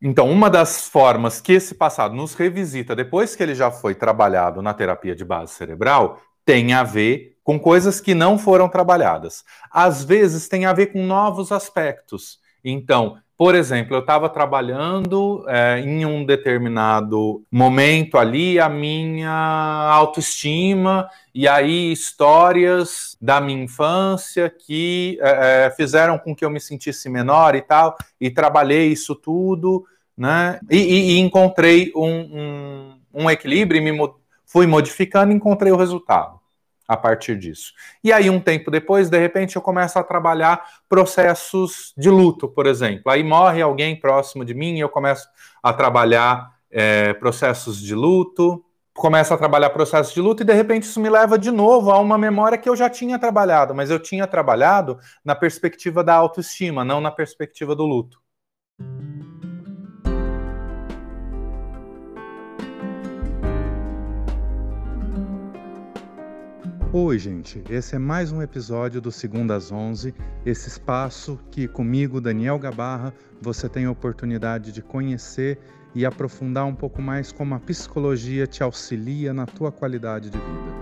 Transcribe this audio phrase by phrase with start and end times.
[0.00, 4.60] Então, uma das formas que esse passado nos revisita depois que ele já foi trabalhado
[4.60, 9.44] na terapia de base cerebral tem a ver com coisas que não foram trabalhadas.
[9.70, 12.38] Às vezes tem a ver com novos aspectos.
[12.68, 21.08] Então, por exemplo, eu estava trabalhando é, em um determinado momento ali a minha autoestima
[21.32, 27.08] e aí histórias da minha infância que é, é, fizeram com que eu me sentisse
[27.08, 29.84] menor e tal, e trabalhei isso tudo,
[30.16, 30.58] né?
[30.68, 32.08] E, e, e encontrei um,
[33.14, 34.12] um, um equilíbrio, me
[34.44, 36.40] fui modificando e encontrei o resultado
[36.86, 37.72] a partir disso.
[38.02, 42.66] E aí, um tempo depois, de repente, eu começo a trabalhar processos de luto, por
[42.66, 43.10] exemplo.
[43.10, 45.28] Aí morre alguém próximo de mim eu começo
[45.62, 50.84] a trabalhar é, processos de luto, começo a trabalhar processos de luto e de repente
[50.84, 53.98] isso me leva de novo a uma memória que eu já tinha trabalhado, mas eu
[53.98, 58.20] tinha trabalhado na perspectiva da autoestima, não na perspectiva do luto.
[66.98, 67.62] Oi, gente.
[67.68, 70.14] Esse é mais um episódio do Segunda às 11,
[70.46, 75.60] esse espaço que comigo, Daniel Gabarra, você tem a oportunidade de conhecer
[75.94, 80.76] e aprofundar um pouco mais como a psicologia te auxilia na tua qualidade de vida.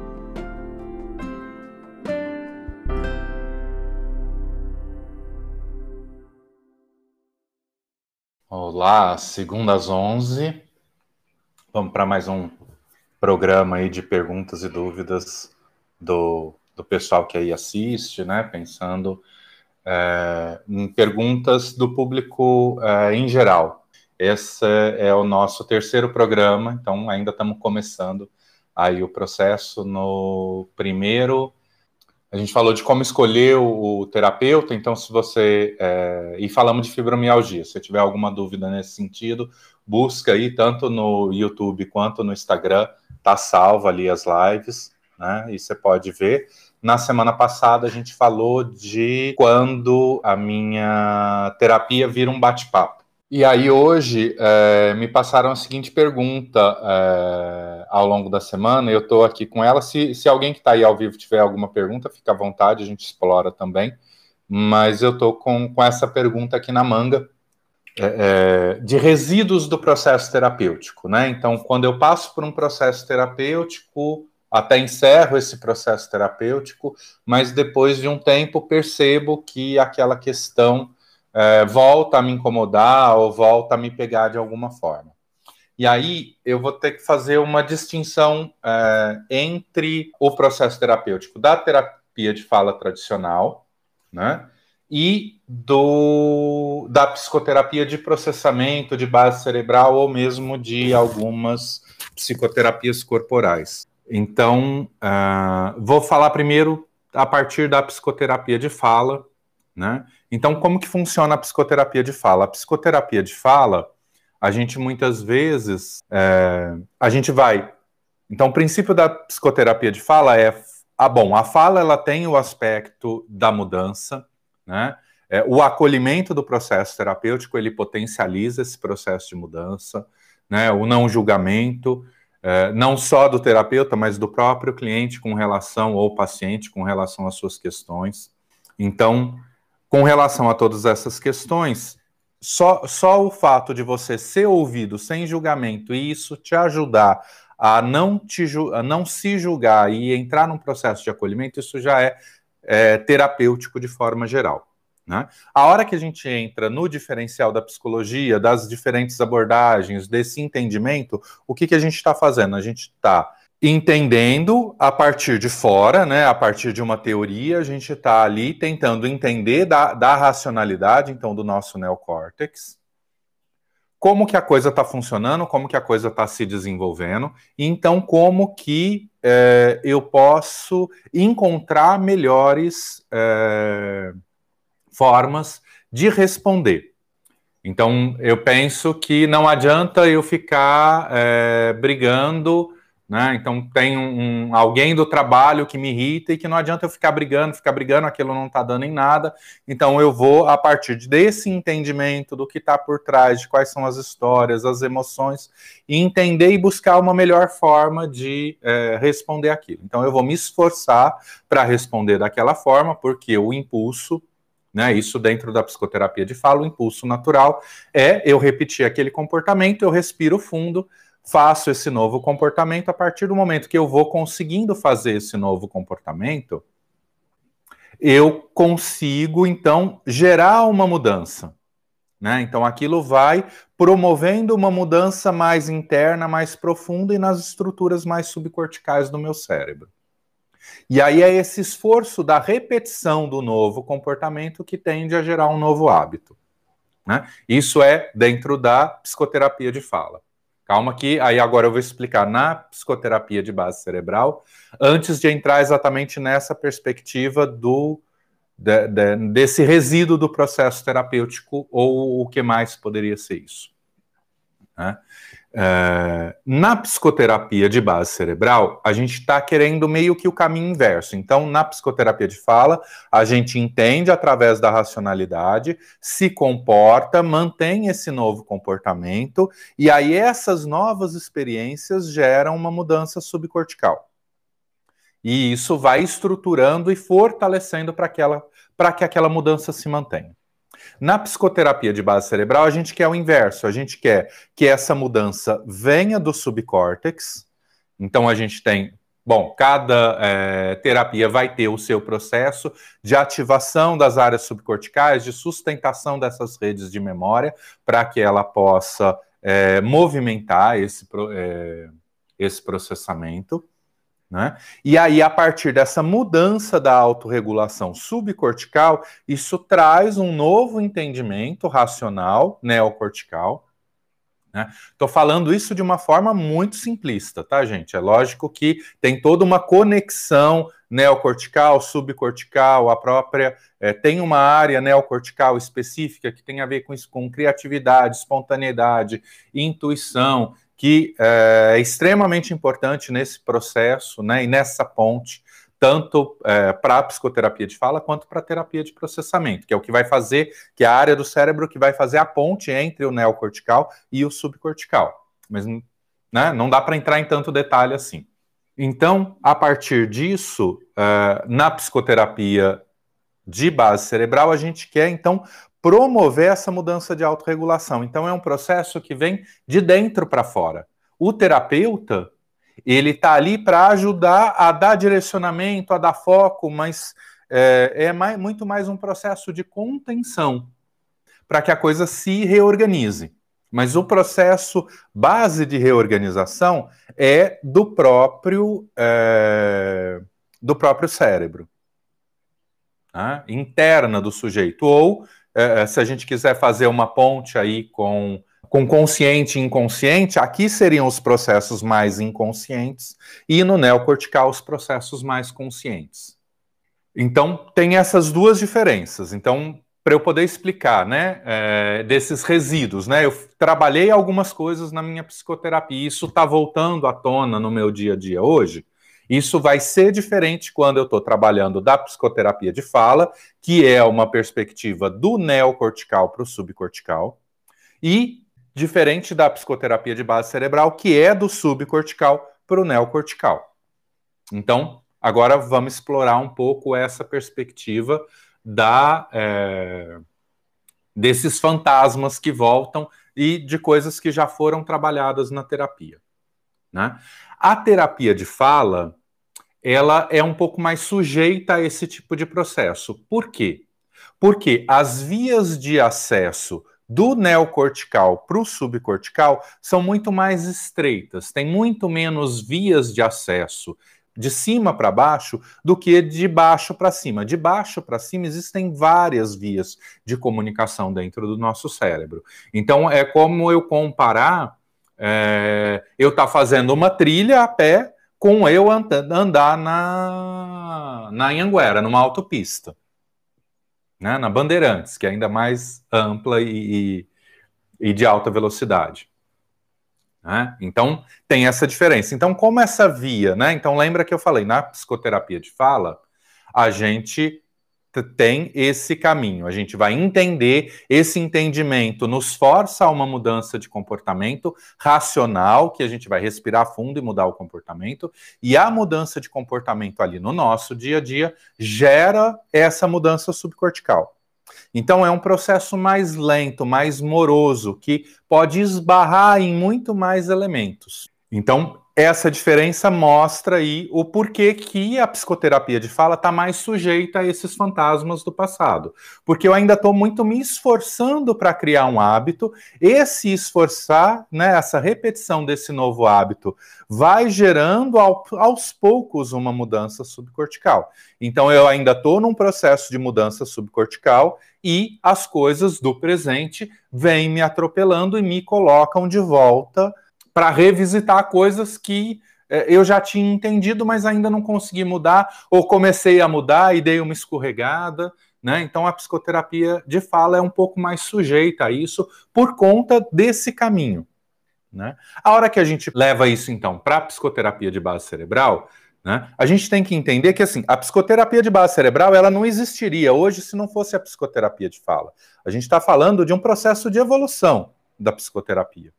[8.49, 10.63] Olá, segunda às 11.
[11.73, 12.49] Vamos para mais um
[13.21, 15.54] programa aí de perguntas e dúvidas
[16.05, 18.43] do, do pessoal que aí assiste, né?
[18.43, 19.23] Pensando
[19.85, 23.87] é, em perguntas do público é, em geral.
[24.19, 24.65] Esse
[24.99, 28.31] é o nosso terceiro programa, então ainda estamos começando
[28.75, 31.53] aí o processo no primeiro.
[32.31, 35.77] A gente falou de como escolher o, o terapeuta, então se você.
[35.79, 37.65] É, e falamos de fibromialgia.
[37.65, 39.51] Se tiver alguma dúvida nesse sentido,
[39.87, 42.89] busca aí, tanto no YouTube quanto no Instagram,
[43.23, 45.47] tá salvo ali as lives né?
[45.51, 46.47] E você pode ver.
[46.83, 53.05] Na semana passada a gente falou de quando a minha terapia vira um bate-papo.
[53.31, 59.01] E aí hoje é, me passaram a seguinte pergunta é, ao longo da semana, eu
[59.01, 59.83] estou aqui com ela.
[59.83, 62.87] Se, se alguém que está aí ao vivo tiver alguma pergunta, fica à vontade, a
[62.87, 63.93] gente explora também.
[64.49, 67.29] Mas eu estou com, com essa pergunta aqui na manga,
[67.99, 71.29] é, é, de resíduos do processo terapêutico, né?
[71.29, 76.95] Então, quando eu passo por um processo terapêutico, até encerro esse processo terapêutico,
[77.27, 80.91] mas depois de um tempo percebo que aquela questão
[81.35, 85.11] é, volta a me incomodar ou volta a me pegar de alguma forma.
[85.77, 91.57] E aí eu vou ter que fazer uma distinção é, entre o processo terapêutico da
[91.57, 93.67] terapia de fala tradicional,
[94.13, 94.49] né?
[94.89, 101.83] E do, da psicoterapia de processamento de base cerebral ou mesmo de algumas
[102.15, 103.93] psicoterapias corporais.
[104.09, 109.25] Então, uh, vou falar primeiro a partir da psicoterapia de fala,
[109.75, 110.05] né?
[110.31, 112.45] Então, como que funciona a psicoterapia de fala?
[112.45, 113.89] A psicoterapia de fala,
[114.41, 117.73] a gente muitas vezes, é, a gente vai...
[118.29, 120.61] Então, o princípio da psicoterapia de fala é,
[120.99, 124.27] ah, bom, a fala, ela tem o aspecto da mudança,
[124.67, 124.97] né?
[125.31, 130.07] É, o acolhimento do processo terapêutico, ele potencializa esse processo de mudança,
[130.49, 130.71] né?
[130.71, 132.05] O não julgamento,
[132.75, 137.37] não só do terapeuta, mas do próprio cliente com relação, ou paciente com relação às
[137.37, 138.31] suas questões.
[138.79, 139.39] Então,
[139.89, 141.99] com relação a todas essas questões,
[142.41, 147.23] só, só o fato de você ser ouvido sem julgamento e isso te ajudar
[147.59, 148.45] a não, te,
[148.75, 152.19] a não se julgar e entrar num processo de acolhimento, isso já é,
[152.63, 154.74] é terapêutico de forma geral.
[155.07, 155.29] Né?
[155.55, 161.21] A hora que a gente entra no diferencial da psicologia, das diferentes abordagens, desse entendimento,
[161.47, 162.57] o que, que a gente está fazendo?
[162.57, 167.65] A gente está entendendo a partir de fora, né, a partir de uma teoria, a
[167.65, 172.79] gente está ali tentando entender da, da racionalidade, então, do nosso neocórtex,
[173.99, 178.03] como que a coisa está funcionando, como que a coisa está se desenvolvendo, e então
[178.03, 183.05] como que é, eu posso encontrar melhores...
[183.13, 184.13] É,
[184.97, 185.61] formas
[185.93, 186.93] de responder.
[187.63, 192.75] Então, eu penso que não adianta eu ficar é, brigando,
[193.09, 193.35] né?
[193.35, 197.13] Então, tem um, alguém do trabalho que me irrita e que não adianta eu ficar
[197.13, 199.35] brigando, ficar brigando, aquilo não está dando em nada.
[199.69, 203.85] Então, eu vou, a partir desse entendimento do que está por trás, de quais são
[203.85, 205.51] as histórias, as emoções,
[205.89, 209.81] entender e buscar uma melhor forma de é, responder aquilo.
[209.85, 211.15] Então, eu vou me esforçar
[211.49, 214.23] para responder daquela forma, porque o impulso
[214.75, 214.93] Né?
[214.93, 217.63] Isso dentro da psicoterapia de fala, o impulso natural
[217.95, 220.89] é eu repetir aquele comportamento, eu respiro fundo,
[221.23, 222.89] faço esse novo comportamento.
[222.89, 226.61] A partir do momento que eu vou conseguindo fazer esse novo comportamento,
[228.01, 231.55] eu consigo então gerar uma mudança.
[232.21, 232.41] Né?
[232.41, 233.47] Então aquilo vai
[233.77, 239.89] promovendo uma mudança mais interna, mais profunda e nas estruturas mais subcorticais do meu cérebro.
[240.89, 245.59] E aí é esse esforço da repetição do novo comportamento que tende a gerar um
[245.59, 246.37] novo hábito.
[247.07, 247.27] Né?
[247.49, 250.21] Isso é dentro da psicoterapia de fala.
[250.65, 254.45] Calma que aí agora eu vou explicar na psicoterapia de base cerebral,
[254.81, 258.01] antes de entrar exatamente nessa perspectiva do
[258.57, 263.71] de, de, desse resíduo do processo terapêutico ou o que mais poderia ser isso.
[264.77, 264.97] Né?
[265.57, 271.15] É, na psicoterapia de base cerebral, a gente está querendo meio que o caminho inverso.
[271.15, 278.11] Então, na psicoterapia de fala, a gente entende através da racionalidade, se comporta, mantém esse
[278.11, 279.49] novo comportamento,
[279.79, 284.11] e aí essas novas experiências geram uma mudança subcortical.
[285.23, 290.37] E isso vai estruturando e fortalecendo para que aquela mudança se mantenha.
[291.01, 293.67] Na psicoterapia de base cerebral, a gente quer o inverso.
[293.67, 297.47] A gente quer que essa mudança venha do subcórtex.
[297.99, 298.93] Então, a gente tem.
[299.27, 302.71] Bom, cada é, terapia vai ter o seu processo
[303.03, 307.55] de ativação das áreas subcorticais, de sustentação dessas redes de memória,
[307.87, 311.89] para que ela possa é, movimentar esse, é,
[312.39, 313.67] esse processamento.
[314.35, 314.57] Né?
[314.85, 322.59] E aí, a partir dessa mudança da autorregulação subcortical, isso traz um novo entendimento racional
[322.61, 323.69] neocortical.
[324.91, 325.15] Estou né?
[325.15, 327.95] falando isso de uma forma muito simplista, tá, gente?
[327.95, 333.57] É lógico que tem toda uma conexão neocortical, subcortical, a própria.
[333.79, 339.23] É, tem uma área neocortical específica que tem a ver com isso, com criatividade, espontaneidade,
[339.55, 345.43] intuição que é, é extremamente importante nesse processo né, e nessa ponte,
[345.79, 349.77] tanto é, para a psicoterapia de fala quanto para a terapia de processamento, que é
[349.77, 352.71] o que vai fazer, que é a área do cérebro que vai fazer a ponte
[352.71, 355.15] entre o neocortical e o subcortical.
[355.49, 358.27] Mas né, não dá para entrar em tanto detalhe assim.
[358.77, 362.83] Então, a partir disso, uh, na psicoterapia
[363.47, 365.45] de base cerebral, a gente quer então
[365.85, 368.03] promover essa mudança de autorregulação.
[368.03, 370.87] Então, é um processo que vem de dentro para fora.
[371.19, 372.31] O terapeuta,
[372.87, 377.13] ele está ali para ajudar a dar direcionamento, a dar foco, mas
[377.51, 380.71] é, é mais, muito mais um processo de contenção
[381.47, 383.37] para que a coisa se reorganize.
[383.71, 390.23] Mas o processo base de reorganização é do próprio é,
[390.63, 391.69] do próprio cérebro,
[393.15, 393.45] né?
[393.47, 395.27] interna do sujeito ou
[395.87, 401.07] se a gente quiser fazer uma ponte aí com, com consciente e inconsciente, aqui seriam
[401.07, 403.17] os processos mais inconscientes
[403.49, 406.37] e no neocortical os processos mais conscientes.
[407.17, 409.33] Então, tem essas duas diferenças.
[409.33, 415.03] Então, para eu poder explicar, né, é, desses resíduos, né, eu trabalhei algumas coisas na
[415.03, 418.85] minha psicoterapia, isso está voltando à tona no meu dia a dia hoje,
[419.29, 424.31] isso vai ser diferente quando eu estou trabalhando da psicoterapia de fala, que é uma
[424.31, 427.41] perspectiva do neocortical para o subcortical,
[428.03, 428.43] e
[428.75, 433.75] diferente da psicoterapia de base cerebral, que é do subcortical para o neocortical.
[434.53, 438.21] Então, agora vamos explorar um pouco essa perspectiva
[438.65, 440.19] da é,
[441.15, 446.21] desses fantasmas que voltam e de coisas que já foram trabalhadas na terapia.
[446.93, 447.19] Né?
[447.59, 449.17] A terapia de fala,
[449.85, 453.15] ela é um pouco mais sujeita a esse tipo de processo.
[453.29, 453.83] Por quê?
[454.41, 461.67] Porque as vias de acesso do neocortical para o subcortical são muito mais estreitas, tem
[461.67, 463.95] muito menos vias de acesso
[464.37, 467.45] de cima para baixo do que de baixo para cima.
[467.45, 472.43] De baixo para cima existem várias vias de comunicação dentro do nosso cérebro.
[472.73, 474.77] Então é como eu comparar
[475.17, 478.14] é, eu estar tá fazendo uma trilha a pé
[478.45, 482.95] com eu andar na, na Anhanguera, numa autopista.
[484.21, 487.25] Né, na Bandeirantes, que é ainda mais ampla e,
[487.99, 489.31] e, e de alta velocidade.
[490.43, 490.77] Né?
[490.83, 492.35] Então, tem essa diferença.
[492.35, 493.73] Então, como essa via, né?
[493.73, 496.21] Então, lembra que eu falei, na psicoterapia de fala,
[496.75, 497.64] a gente
[498.23, 499.67] tem esse caminho.
[499.67, 506.03] A gente vai entender, esse entendimento nos força a uma mudança de comportamento racional, que
[506.03, 510.39] a gente vai respirar fundo e mudar o comportamento, e a mudança de comportamento ali
[510.39, 514.37] no nosso dia a dia gera essa mudança subcortical.
[514.95, 521.29] Então é um processo mais lento, mais moroso, que pode esbarrar em muito mais elementos.
[521.51, 527.41] Então, essa diferença mostra aí o porquê que a psicoterapia de fala está mais sujeita
[527.41, 529.13] a esses fantasmas do passado.
[529.45, 535.01] Porque eu ainda estou muito me esforçando para criar um hábito, esse esforçar, né, essa
[535.01, 536.77] repetição desse novo hábito,
[537.09, 541.11] vai gerando ao, aos poucos uma mudança subcortical.
[541.41, 547.49] Então eu ainda estou num processo de mudança subcortical e as coisas do presente vêm
[547.49, 550.15] me atropelando e me colocam de volta
[550.55, 555.87] para revisitar coisas que é, eu já tinha entendido, mas ainda não consegui mudar, ou
[555.87, 558.33] comecei a mudar e dei uma escorregada.
[558.63, 558.81] Né?
[558.81, 563.73] Então a psicoterapia de fala é um pouco mais sujeita a isso por conta desse
[563.73, 564.27] caminho.
[564.91, 565.17] Né?
[565.43, 568.89] A hora que a gente leva isso então para a psicoterapia de base cerebral,
[569.25, 572.65] né, a gente tem que entender que assim a psicoterapia de base cerebral ela não
[572.65, 575.33] existiria hoje se não fosse a psicoterapia de fala.
[575.65, 579.13] A gente está falando de um processo de evolução da psicoterapia.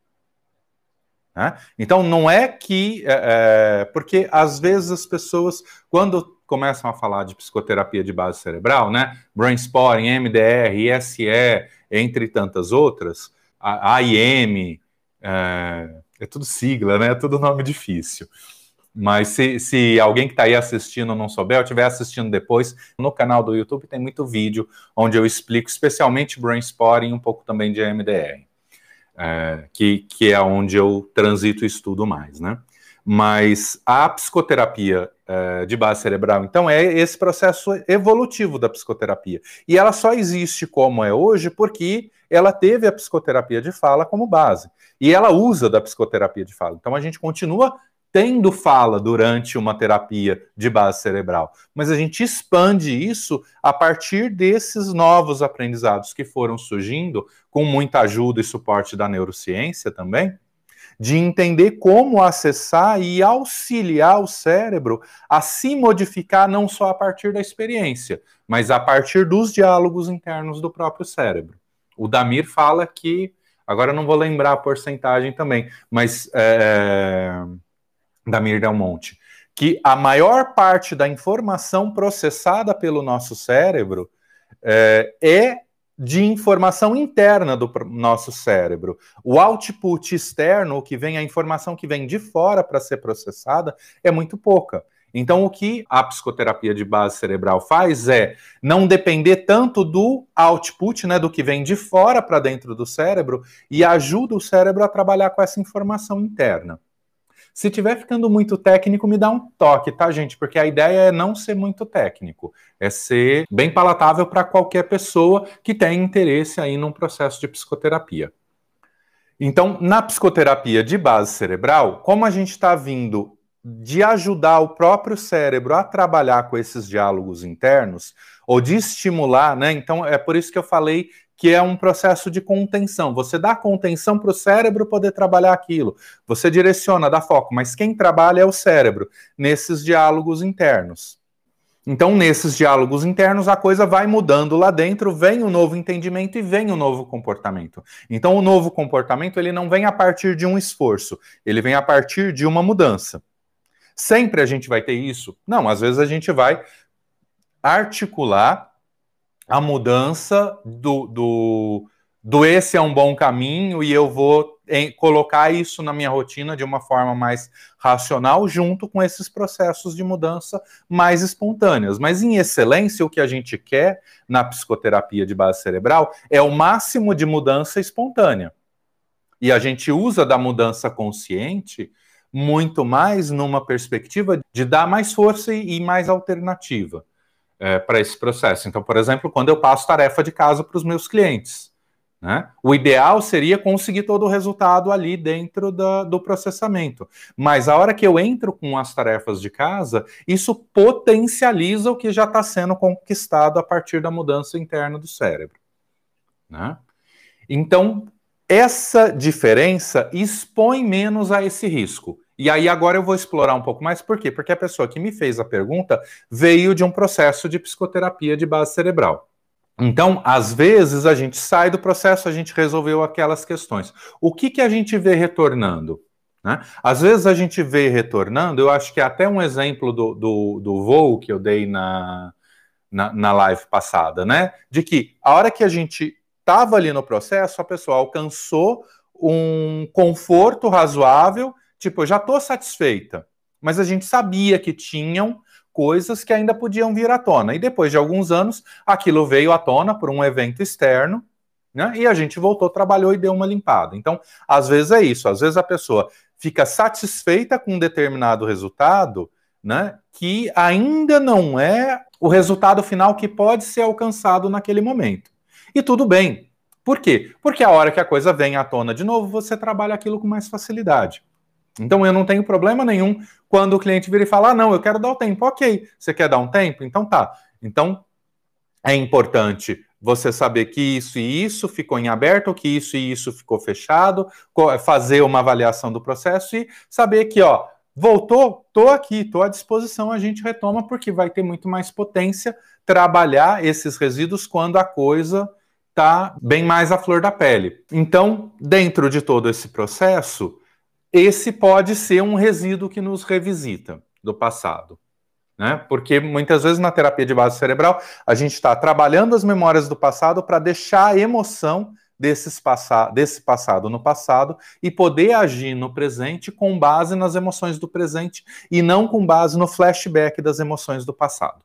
[1.36, 1.54] Né?
[1.78, 3.04] Então, não é que.
[3.06, 8.40] É, é, porque às vezes as pessoas, quando começam a falar de psicoterapia de base
[8.40, 9.18] cerebral, né?
[9.34, 11.26] Brainspotting, MDR, ISE,
[11.90, 14.80] entre tantas outras, AIM,
[15.20, 17.08] é, é tudo sigla, né?
[17.08, 18.26] É tudo nome difícil.
[18.94, 23.12] Mas se, se alguém que está aí assistindo não souber, ou estiver assistindo depois, no
[23.12, 24.66] canal do YouTube tem muito vídeo
[24.96, 28.46] onde eu explico especialmente Brainspotting e um pouco também de MDR
[29.18, 32.58] é, que, que é onde eu transito e estudo mais, né?
[33.04, 39.40] Mas a psicoterapia é, de base cerebral, então, é esse processo evolutivo da psicoterapia.
[39.66, 44.26] E ela só existe como é hoje porque ela teve a psicoterapia de fala como
[44.26, 44.68] base.
[45.00, 46.76] E ela usa da psicoterapia de fala.
[46.80, 47.76] Então, a gente continua
[48.16, 54.30] tendo fala durante uma terapia de base cerebral, mas a gente expande isso a partir
[54.30, 60.34] desses novos aprendizados que foram surgindo, com muita ajuda e suporte da neurociência também,
[60.98, 67.34] de entender como acessar e auxiliar o cérebro a se modificar não só a partir
[67.34, 71.58] da experiência, mas a partir dos diálogos internos do próprio cérebro.
[71.94, 73.34] O Damir fala que,
[73.66, 77.44] agora eu não vou lembrar a porcentagem também, mas é,
[78.26, 79.18] da Mir Del Monte,
[79.54, 84.10] que a maior parte da informação processada pelo nosso cérebro
[84.62, 85.56] é, é
[85.98, 88.98] de informação interna do nosso cérebro.
[89.24, 93.74] O output externo, o que vem, a informação que vem de fora para ser processada,
[94.04, 94.84] é muito pouca.
[95.14, 101.06] Então, o que a psicoterapia de base cerebral faz é não depender tanto do output,
[101.06, 104.88] né, do que vem de fora para dentro do cérebro, e ajuda o cérebro a
[104.88, 106.78] trabalhar com essa informação interna.
[107.56, 110.36] Se tiver ficando muito técnico, me dá um toque, tá, gente?
[110.36, 115.48] Porque a ideia é não ser muito técnico, é ser bem palatável para qualquer pessoa
[115.64, 118.30] que tenha interesse aí num processo de psicoterapia.
[119.40, 125.16] Então, na psicoterapia de base cerebral, como a gente está vindo de ajudar o próprio
[125.16, 128.14] cérebro a trabalhar com esses diálogos internos,
[128.46, 129.72] ou de estimular, né?
[129.72, 133.14] Então, é por isso que eu falei que é um processo de contenção.
[133.14, 135.96] Você dá contenção para o cérebro poder trabalhar aquilo.
[136.26, 141.18] Você direciona, dá foco, mas quem trabalha é o cérebro nesses diálogos internos.
[141.88, 146.42] Então, nesses diálogos internos, a coisa vai mudando lá dentro, vem um novo entendimento e
[146.42, 147.80] vem um novo comportamento.
[148.10, 151.82] Então, o novo comportamento ele não vem a partir de um esforço, ele vem a
[151.82, 153.22] partir de uma mudança.
[153.94, 155.36] Sempre a gente vai ter isso?
[155.46, 156.60] Não, às vezes a gente vai
[157.62, 158.75] articular
[159.48, 161.90] a mudança do, do,
[162.22, 166.56] do esse é um bom caminho e eu vou em, colocar isso na minha rotina
[166.56, 167.48] de uma forma mais
[167.78, 171.98] racional, junto com esses processos de mudança mais espontâneos.
[171.98, 176.50] Mas, em excelência, o que a gente quer na psicoterapia de base cerebral é o
[176.50, 178.52] máximo de mudança espontânea.
[179.40, 181.92] E a gente usa da mudança consciente
[182.32, 187.04] muito mais numa perspectiva de dar mais força e mais alternativa
[187.58, 188.68] é, para esse processo.
[188.68, 191.72] Então, por exemplo, quando eu passo tarefa de casa para os meus clientes,
[192.20, 192.50] né?
[192.62, 197.08] O ideal seria conseguir todo o resultado ali dentro da, do processamento.
[197.36, 202.10] Mas a hora que eu entro com as tarefas de casa, isso potencializa o que
[202.10, 205.58] já está sendo conquistado a partir da mudança interna do cérebro.
[206.48, 206.76] Né?
[207.48, 208.06] Então,
[208.48, 212.18] essa diferença expõe menos a esse risco.
[212.38, 214.30] E aí agora eu vou explorar um pouco mais, por quê?
[214.30, 216.00] Porque a pessoa que me fez a pergunta
[216.30, 219.28] veio de um processo de psicoterapia de base cerebral.
[219.78, 223.92] Então, às vezes a gente sai do processo, a gente resolveu aquelas questões.
[224.20, 226.00] O que, que a gente vê retornando?
[226.42, 226.60] Né?
[226.82, 230.60] Às vezes a gente vê retornando, eu acho que é até um exemplo do, do,
[230.60, 232.32] do voo que eu dei na,
[232.90, 234.52] na, na live passada, né?
[234.70, 238.84] De que a hora que a gente estava ali no processo, a pessoa alcançou
[239.20, 243.26] um conforto razoável, tipo, eu já estou satisfeita,
[243.60, 245.40] mas a gente sabia que tinham
[245.72, 247.54] coisas que ainda podiam vir à tona.
[247.54, 251.22] E depois de alguns anos, aquilo veio à tona por um evento externo,
[251.74, 251.92] né?
[251.94, 253.94] E a gente voltou, trabalhou e deu uma limpada.
[253.94, 254.18] Então,
[254.48, 259.30] às vezes é isso, às vezes a pessoa fica satisfeita com um determinado resultado,
[259.62, 259.98] né?
[260.10, 265.30] Que ainda não é o resultado final que pode ser alcançado naquele momento.
[265.74, 266.48] E tudo bem.
[266.82, 267.34] Por quê?
[267.42, 270.26] Porque a hora que a coisa vem à tona de novo, você trabalha aquilo com
[270.26, 271.22] mais facilidade.
[271.80, 274.80] Então eu não tenho problema nenhum quando o cliente vira e fala: ah, não, eu
[274.80, 275.46] quero dar o tempo.
[275.46, 276.84] Ok, você quer dar um tempo?
[276.84, 277.32] Então tá.
[277.62, 278.04] Então
[278.84, 283.32] é importante você saber que isso e isso ficou em aberto, que isso e isso
[283.32, 284.26] ficou fechado,
[284.84, 290.12] fazer uma avaliação do processo e saber que, ó, voltou, tô aqui, tô à disposição,
[290.12, 295.48] a gente retoma porque vai ter muito mais potência trabalhar esses resíduos quando a coisa
[295.92, 297.78] tá bem mais à flor da pele.
[297.90, 300.58] Então, dentro de todo esse processo,
[301.12, 304.98] esse pode ser um resíduo que nos revisita do passado.
[305.58, 305.76] Né?
[305.88, 309.96] Porque muitas vezes na terapia de base cerebral a gente está trabalhando as memórias do
[309.96, 315.92] passado para deixar a emoção desses passa desse passado no passado e poder agir no
[315.92, 321.04] presente com base nas emoções do presente e não com base no flashback das emoções
[321.04, 321.62] do passado.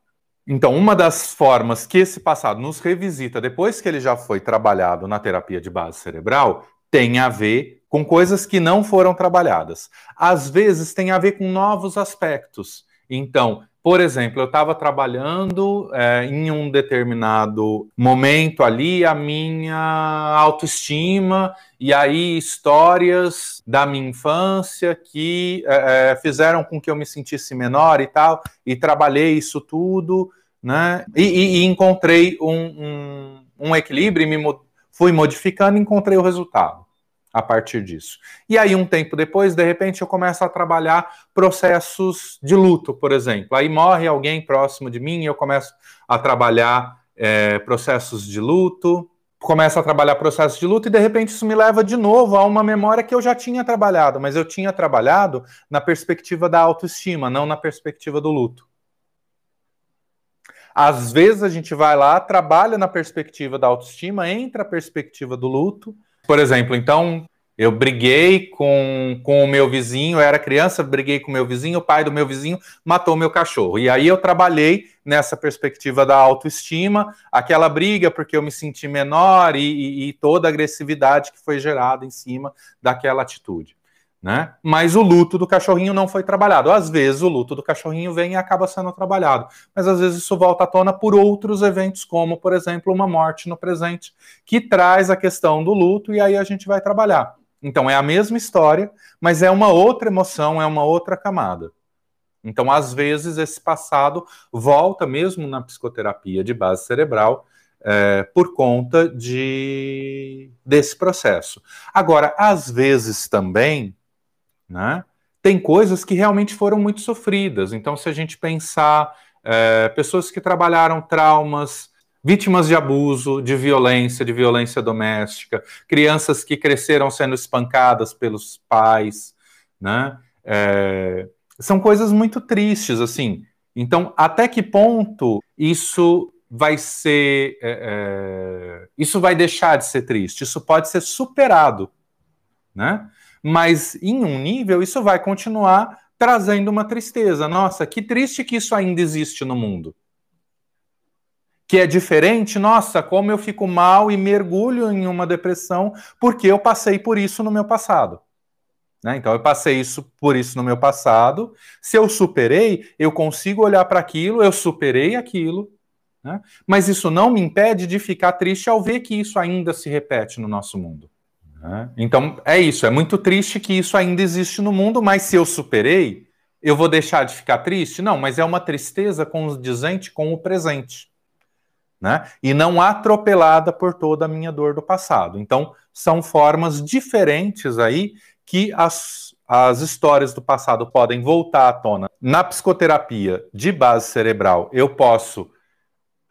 [0.47, 5.07] Então, uma das formas que esse passado nos revisita depois que ele já foi trabalhado
[5.07, 9.89] na terapia de base cerebral tem a ver com coisas que não foram trabalhadas.
[10.15, 12.85] Às vezes tem a ver com novos aspectos.
[13.09, 21.53] Então, por exemplo, eu estava trabalhando é, em um determinado momento ali a minha autoestima
[21.77, 27.53] e aí histórias da minha infância que é, é, fizeram com que eu me sentisse
[27.53, 30.31] menor e tal, e trabalhei isso tudo,
[30.63, 31.03] né?
[31.13, 34.57] E, e, e encontrei um, um, um equilíbrio, me
[34.91, 36.85] fui modificando e encontrei o resultado
[37.33, 38.17] a partir disso.
[38.47, 43.11] E aí, um tempo depois, de repente, eu começo a trabalhar processos de luto, por
[43.11, 43.57] exemplo.
[43.57, 45.73] Aí morre alguém próximo de mim e eu começo
[46.07, 51.29] a trabalhar é, processos de luto, começo a trabalhar processos de luto e de repente
[51.29, 54.45] isso me leva de novo a uma memória que eu já tinha trabalhado, mas eu
[54.45, 58.67] tinha trabalhado na perspectiva da autoestima, não na perspectiva do luto.
[60.73, 65.47] Às vezes a gente vai lá, trabalha na perspectiva da autoestima, entra a perspectiva do
[65.47, 65.95] luto,
[66.31, 67.25] por exemplo, então
[67.57, 71.79] eu briguei com, com o meu vizinho, eu era criança, briguei com o meu vizinho,
[71.79, 73.77] o pai do meu vizinho matou meu cachorro.
[73.77, 79.57] E aí eu trabalhei nessa perspectiva da autoestima, aquela briga porque eu me senti menor
[79.57, 83.75] e, e, e toda a agressividade que foi gerada em cima daquela atitude
[84.21, 84.53] né?
[84.61, 86.71] Mas o luto do cachorrinho não foi trabalhado.
[86.71, 90.37] Às vezes o luto do cachorrinho vem e acaba sendo trabalhado, mas às vezes isso
[90.37, 94.13] volta à tona por outros eventos, como, por exemplo, uma morte no presente,
[94.45, 97.35] que traz a questão do luto e aí a gente vai trabalhar.
[97.63, 101.71] Então é a mesma história, mas é uma outra emoção, é uma outra camada.
[102.43, 107.45] Então, às vezes, esse passado volta mesmo na psicoterapia de base cerebral
[107.83, 111.61] é, por conta de, desse processo.
[111.93, 113.95] Agora, às vezes também
[114.71, 115.03] né?
[115.41, 117.73] Tem coisas que realmente foram muito sofridas.
[117.73, 121.89] Então, se a gente pensar é, pessoas que trabalharam traumas,
[122.23, 129.33] vítimas de abuso, de violência, de violência doméstica, crianças que cresceram sendo espancadas pelos pais,
[129.79, 130.17] né?
[130.43, 131.27] É,
[131.59, 133.43] são coisas muito tristes, assim.
[133.75, 137.57] Então, até que ponto isso vai ser.
[137.61, 140.43] É, é isso vai deixar de ser triste?
[140.43, 141.89] Isso pode ser superado,
[142.73, 143.09] né?
[143.43, 147.47] mas em um nível isso vai continuar trazendo uma tristeza.
[147.47, 149.95] Nossa, que triste que isso ainda existe no mundo.
[151.67, 156.59] Que é diferente, nossa, como eu fico mal e mergulho em uma depressão porque eu
[156.59, 158.19] passei por isso no meu passado.
[159.03, 159.17] Né?
[159.17, 161.55] Então, eu passei isso por isso no meu passado.
[161.81, 165.71] Se eu superei, eu consigo olhar para aquilo, eu superei aquilo,
[166.23, 166.39] né?
[166.67, 170.39] mas isso não me impede de ficar triste ao ver que isso ainda se repete
[170.39, 171.09] no nosso mundo.
[171.61, 171.89] Né?
[171.95, 172.85] Então, é isso.
[172.85, 176.27] É muito triste que isso ainda existe no mundo, mas se eu superei,
[176.61, 178.01] eu vou deixar de ficar triste?
[178.01, 181.09] Não, mas é uma tristeza condizente com o presente.
[181.99, 182.27] Né?
[182.41, 185.39] E não atropelada por toda a minha dor do passado.
[185.39, 192.09] Então, são formas diferentes aí que as, as histórias do passado podem voltar à tona.
[192.19, 195.51] Na psicoterapia de base cerebral, eu posso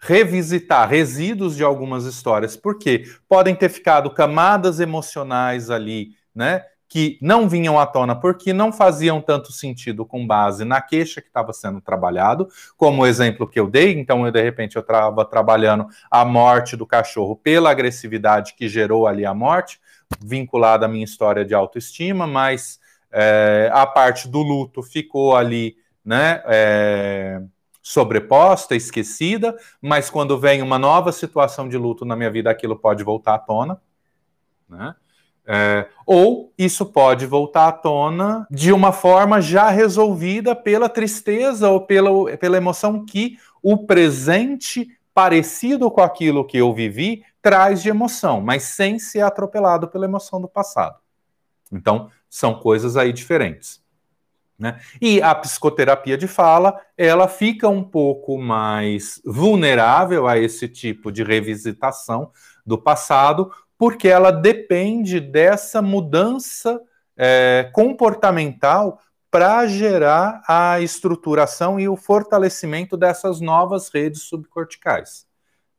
[0.01, 6.65] revisitar resíduos de algumas histórias, porque podem ter ficado camadas emocionais ali, né?
[6.91, 11.29] que não vinham à tona porque não faziam tanto sentido com base na queixa que
[11.29, 15.25] estava sendo trabalhado, como o exemplo que eu dei, então eu de repente eu estava
[15.25, 19.81] trabalhando a morte do cachorro pela agressividade que gerou ali a morte,
[20.21, 22.81] vinculada à minha história de autoestima, mas
[23.13, 26.43] é, a parte do luto ficou ali, né?
[26.47, 27.41] É,
[27.83, 33.03] sobreposta, esquecida, mas quando vem uma nova situação de luto na minha vida, aquilo pode
[33.03, 33.81] voltar à tona,
[34.69, 34.95] né?
[35.53, 41.81] É, ou isso pode voltar à tona de uma forma já resolvida pela tristeza ou
[41.81, 48.41] pela, pela emoção que o presente, parecido com aquilo que eu vivi, traz de emoção,
[48.41, 50.99] mas sem ser atropelado pela emoção do passado.
[51.73, 53.83] Então, são coisas aí diferentes.
[54.61, 54.79] Né?
[55.01, 61.25] E a psicoterapia de fala, ela fica um pouco mais vulnerável a esse tipo de
[61.25, 62.31] revisitação
[62.65, 66.79] do passado, porque ela depende dessa mudança
[67.17, 75.27] é, comportamental para gerar a estruturação e o fortalecimento dessas novas redes subcorticais,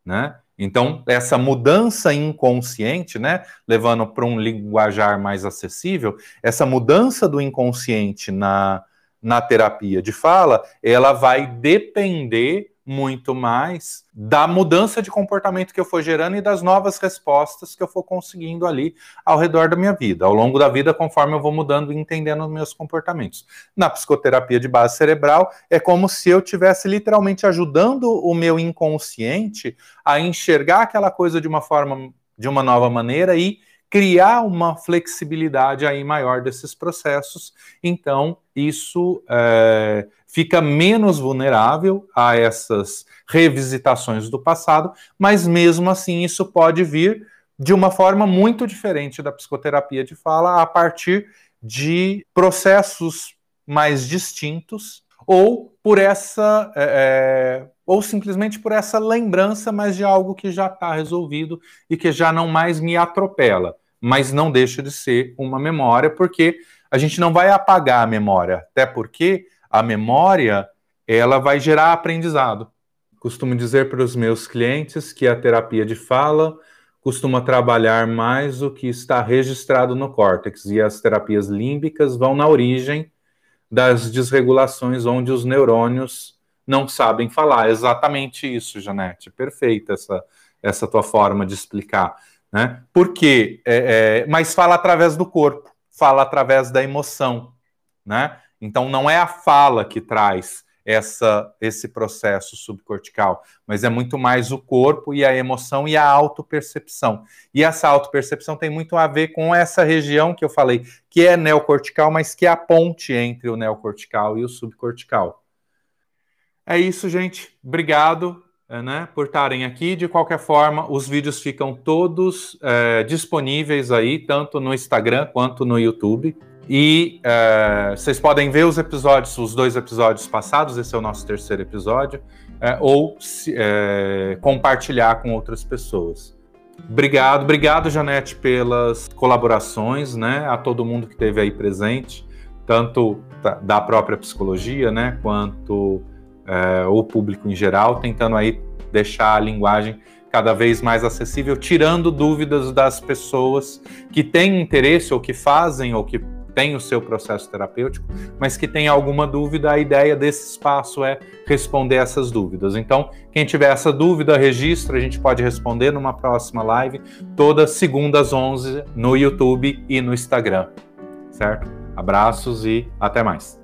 [0.04, 0.40] né?
[0.64, 8.32] Então, essa mudança inconsciente, né, levando para um linguajar mais acessível, essa mudança do inconsciente
[8.32, 8.84] na,
[9.20, 15.86] na terapia de fala, ela vai depender muito mais da mudança de comportamento que eu
[15.86, 19.94] for gerando e das novas respostas que eu for conseguindo ali ao redor da minha
[19.94, 23.46] vida, ao longo da vida, conforme eu vou mudando e entendendo os meus comportamentos.
[23.76, 29.78] Na psicoterapia de base cerebral, é como se eu tivesse literalmente ajudando o meu inconsciente
[30.04, 33.60] a enxergar aquela coisa de uma forma, de uma nova maneira e
[33.92, 37.54] criar uma flexibilidade aí maior desses processos.
[37.84, 46.46] Então, isso é, fica menos vulnerável a essas revisitações do passado, mas mesmo assim isso
[46.46, 51.28] pode vir de uma forma muito diferente da psicoterapia de fala, a partir
[51.62, 53.36] de processos
[53.68, 60.34] mais distintos ou por essa é, é ou simplesmente por essa lembrança, mas de algo
[60.34, 61.60] que já está resolvido
[61.90, 63.76] e que já não mais me atropela.
[64.00, 66.58] Mas não deixa de ser uma memória, porque
[66.92, 70.68] a gente não vai apagar a memória, até porque a memória
[71.08, 72.70] ela vai gerar aprendizado.
[73.20, 76.58] Costumo dizer para os meus clientes que a terapia de fala
[77.00, 82.48] costuma trabalhar mais o que está registrado no córtex e as terapias límbicas vão na
[82.48, 83.12] origem
[83.72, 87.70] das desregulações onde os neurônios não sabem falar.
[87.70, 89.32] exatamente isso, Janete.
[89.32, 90.24] Perfeita essa,
[90.62, 92.16] essa tua forma de explicar.
[92.52, 92.84] Né?
[92.94, 97.54] Porque, é, é, mas fala através do corpo, fala através da emoção,
[98.06, 98.40] né?
[98.60, 104.52] Então não é a fala que traz essa esse processo subcortical, mas é muito mais
[104.52, 107.24] o corpo e a emoção e a autopercepção.
[107.54, 111.38] E essa autopercepção tem muito a ver com essa região que eu falei, que é
[111.38, 115.44] neocortical, mas que é a ponte entre o neocortical e o subcortical.
[116.66, 117.58] É isso, gente.
[117.64, 118.44] Obrigado.
[118.72, 119.98] É, né, por estarem aqui.
[119.98, 125.78] De qualquer forma, os vídeos ficam todos é, disponíveis aí, tanto no Instagram quanto no
[125.78, 126.34] YouTube.
[126.70, 131.28] E é, vocês podem ver os episódios, os dois episódios passados, esse é o nosso
[131.28, 132.22] terceiro episódio,
[132.62, 133.54] é, ou se,
[134.40, 136.34] compartilhar com outras pessoas.
[136.90, 140.48] Obrigado, obrigado, Janete, pelas colaborações, né?
[140.48, 142.26] A todo mundo que esteve aí presente,
[142.66, 143.20] tanto
[143.64, 145.20] da própria psicologia, né?
[145.22, 146.02] Quanto
[146.52, 148.62] é, o público em geral, tentando aí
[148.92, 155.20] deixar a linguagem cada vez mais acessível, tirando dúvidas das pessoas que têm interesse ou
[155.20, 156.20] que fazem ou que
[156.54, 158.06] têm o seu processo terapêutico,
[158.38, 162.76] mas que tem alguma dúvida, a ideia desse espaço é responder essas dúvidas.
[162.76, 167.02] Então, quem tiver essa dúvida, registra, a gente pode responder numa próxima live,
[167.36, 170.68] toda segunda às 11 no YouTube e no Instagram.
[171.30, 171.72] Certo?
[171.96, 173.61] Abraços e até mais.